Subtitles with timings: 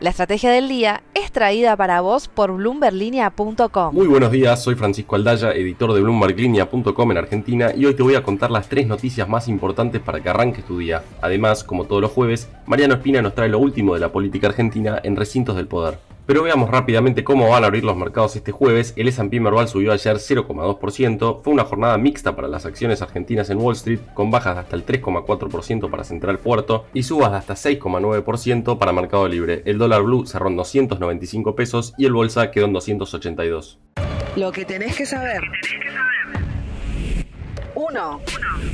[0.00, 3.92] La estrategia del día es traída para vos por bloomberlinia.com.
[3.92, 8.14] Muy buenos días, soy Francisco Aldaya, editor de bloomberlinia.com en Argentina y hoy te voy
[8.14, 11.02] a contar las tres noticias más importantes para que arranques tu día.
[11.20, 15.00] Además, como todos los jueves, Mariano Espina nos trae lo último de la política argentina
[15.02, 15.98] en recintos del poder.
[16.28, 18.92] Pero veamos rápidamente cómo van a abrir los mercados este jueves.
[18.96, 21.40] El S&P Merval subió ayer 0,2%.
[21.42, 24.76] Fue una jornada mixta para las acciones argentinas en Wall Street, con bajas de hasta
[24.76, 29.62] el 3,4% para Central Puerto y subas de hasta 6,9% para Mercado Libre.
[29.64, 33.78] El dólar blue cerró en 295 pesos y el bolsa quedó en 282.
[34.36, 35.40] Lo que tenés que saber.
[37.90, 38.20] 1.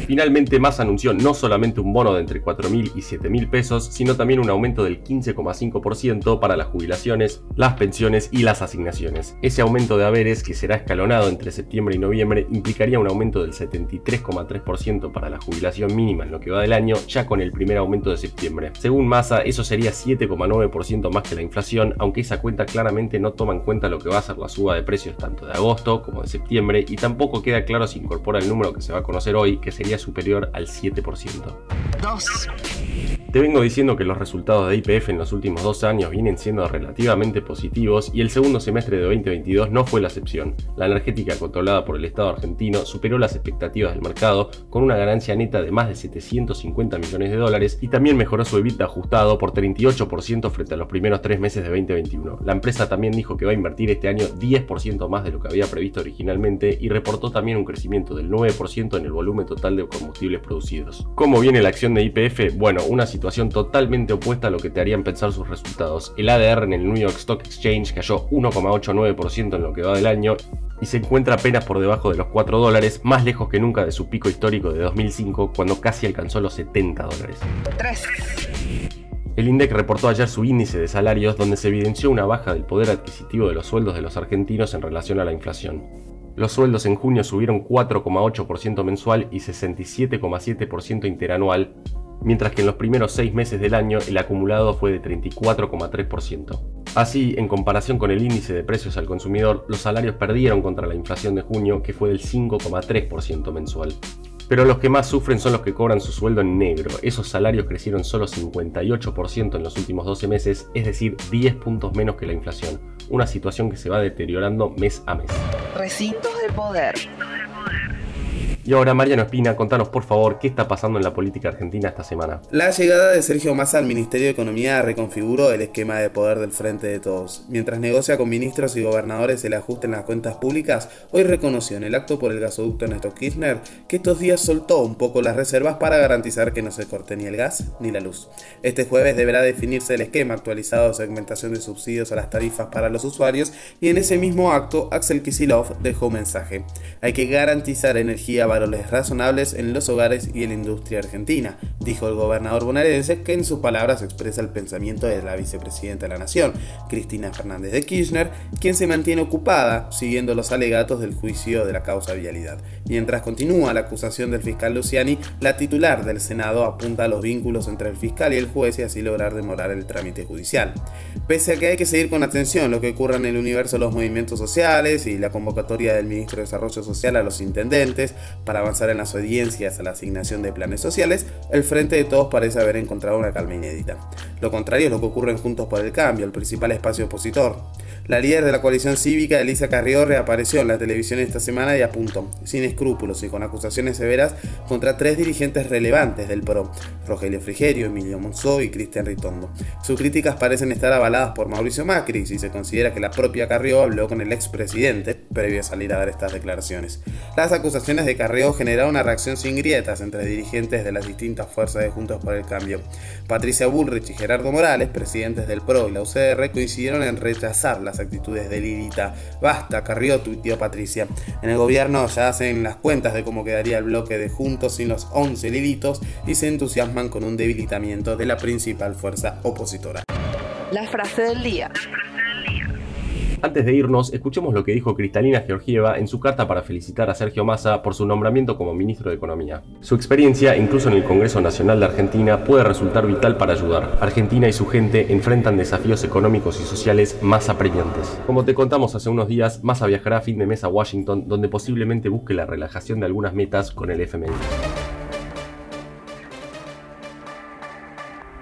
[0.06, 4.40] Finalmente Massa anunció no solamente un bono de entre 4.000 y 7.000 pesos, sino también
[4.40, 9.36] un aumento del 15,5% para las jubilaciones, las pensiones y las asignaciones.
[9.42, 13.52] Ese aumento de haberes, que será escalonado entre septiembre y noviembre, implicaría un aumento del
[13.52, 17.78] 73,3% para la jubilación mínima en lo que va del año, ya con el primer
[17.78, 18.72] aumento de septiembre.
[18.78, 23.54] Según Massa, eso sería 7,9% más que la inflación, aunque esa cuenta claramente no toma
[23.54, 26.22] en cuenta lo que va a ser la suba de precios tanto de agosto como
[26.22, 29.36] de septiembre, y tampoco queda claro si incorpora el número que se va a conocer
[29.36, 31.56] hoy, que sería superior al 7%.
[32.02, 33.23] 2.
[33.34, 36.68] Te vengo diciendo que los resultados de IPF en los últimos dos años vienen siendo
[36.68, 40.54] relativamente positivos y el segundo semestre de 2022 no fue la excepción.
[40.76, 45.34] La energética controlada por el Estado argentino superó las expectativas del mercado con una ganancia
[45.34, 49.52] neta de más de 750 millones de dólares y también mejoró su EBITDA ajustado por
[49.52, 52.38] 38% frente a los primeros tres meses de 2021.
[52.44, 55.48] La empresa también dijo que va a invertir este año 10% más de lo que
[55.48, 59.88] había previsto originalmente y reportó también un crecimiento del 9% en el volumen total de
[59.88, 61.04] combustibles producidos.
[61.16, 62.56] ¿Cómo viene la acción de IPF?
[62.56, 66.12] Bueno, una situación situación totalmente opuesta a lo que te harían pensar sus resultados.
[66.18, 70.06] El ADR en el New York Stock Exchange cayó 1,89% en lo que va del
[70.06, 70.36] año
[70.82, 73.92] y se encuentra apenas por debajo de los 4 dólares, más lejos que nunca de
[73.92, 77.38] su pico histórico de 2005 cuando casi alcanzó los 70 dólares.
[77.78, 78.02] 3.
[79.36, 82.90] El INDEC reportó ayer su índice de salarios donde se evidenció una baja del poder
[82.90, 85.82] adquisitivo de los sueldos de los argentinos en relación a la inflación.
[86.36, 91.72] Los sueldos en junio subieron 4,8% mensual y 67,7% interanual,
[92.22, 96.60] mientras que en los primeros seis meses del año el acumulado fue de 34,3%.
[96.94, 100.94] Así, en comparación con el índice de precios al consumidor, los salarios perdieron contra la
[100.94, 103.92] inflación de junio, que fue del 5,3% mensual.
[104.48, 106.90] Pero los que más sufren son los que cobran su sueldo en negro.
[107.02, 112.16] Esos salarios crecieron solo 58% en los últimos 12 meses, es decir, 10 puntos menos
[112.16, 112.78] que la inflación.
[113.08, 115.30] Una situación que se va deteriorando mes a mes.
[115.76, 116.94] Recintos de poder.
[118.66, 122.02] Y ahora, Mariano Espina, contanos por favor qué está pasando en la política argentina esta
[122.02, 122.40] semana.
[122.50, 126.50] La llegada de Sergio Massa al Ministerio de Economía reconfiguró el esquema de poder del
[126.50, 127.44] Frente de Todos.
[127.50, 131.84] Mientras negocia con ministros y gobernadores el ajuste en las cuentas públicas, hoy reconoció en
[131.84, 135.76] el acto por el gasoducto Néstor Kirchner que estos días soltó un poco las reservas
[135.76, 138.30] para garantizar que no se corte ni el gas ni la luz.
[138.62, 142.88] Este jueves deberá definirse el esquema actualizado de segmentación de subsidios a las tarifas para
[142.88, 146.64] los usuarios y en ese mismo acto Axel Kisilov dejó un mensaje.
[147.02, 152.06] Hay que garantizar energía valores razonables en los hogares y en la industria argentina, dijo
[152.06, 156.18] el gobernador bonaerense que en sus palabras expresa el pensamiento de la vicepresidenta de la
[156.18, 156.52] Nación,
[156.88, 161.82] Cristina Fernández de Kirchner, quien se mantiene ocupada siguiendo los alegatos del juicio de la
[161.82, 162.58] causa vialidad.
[162.86, 167.66] Mientras continúa la acusación del fiscal Luciani, la titular del Senado apunta a los vínculos
[167.66, 170.74] entre el fiscal y el juez y así lograr demorar el trámite judicial.
[171.26, 173.80] Pese a que hay que seguir con atención lo que ocurra en el universo de
[173.80, 178.60] los movimientos sociales y la convocatoria del ministro de Desarrollo Social a los intendentes, para
[178.60, 182.60] avanzar en las audiencias a la asignación de planes sociales, el Frente de Todos parece
[182.60, 183.96] haber encontrado una calma inédita.
[184.40, 187.56] Lo contrario es lo que ocurre en Juntos por el Cambio, el principal espacio opositor.
[188.06, 191.80] La líder de la coalición cívica, Elisa Carrió, reapareció en la televisión esta semana y
[191.80, 194.34] apuntó, sin escrúpulos y con acusaciones severas,
[194.68, 196.70] contra tres dirigentes relevantes del PRO,
[197.06, 199.50] Rogelio Frigerio, Emilio Monzó y Cristian Ritondo.
[199.82, 203.80] Sus críticas parecen estar avaladas por Mauricio Macri, si se considera que la propia Carrió
[203.80, 207.00] habló con el expresidente previo a salir a dar estas declaraciones.
[207.38, 211.82] Las acusaciones de Carrió generaron una reacción sin grietas entre dirigentes de las distintas fuerzas
[211.82, 212.80] de Juntos por el Cambio.
[213.26, 218.00] Patricia Bullrich y Gerardo Morales, presidentes del PRO y la UCR, coincidieron en rechazar las
[218.00, 219.14] actitudes de Lilita.
[219.40, 221.06] Basta, Carrió, tuiteó Patricia.
[221.42, 224.88] En el gobierno ya hacen las cuentas de cómo quedaría el bloque de Juntos sin
[224.88, 230.02] los 11 Lilitos y se entusiasman con un debilitamiento de la principal fuerza opositora.
[230.72, 231.70] La frase del día.
[233.44, 237.14] Antes de irnos, escuchemos lo que dijo Cristalina Georgieva en su carta para felicitar a
[237.14, 239.62] Sergio Massa por su nombramiento como ministro de Economía.
[239.82, 243.98] Su experiencia, incluso en el Congreso Nacional de Argentina, puede resultar vital para ayudar.
[244.00, 248.18] Argentina y su gente enfrentan desafíos económicos y sociales más apremiantes.
[248.26, 251.50] Como te contamos hace unos días, Massa viajará a fin de mes a Washington, donde
[251.50, 254.32] posiblemente busque la relajación de algunas metas con el FMI.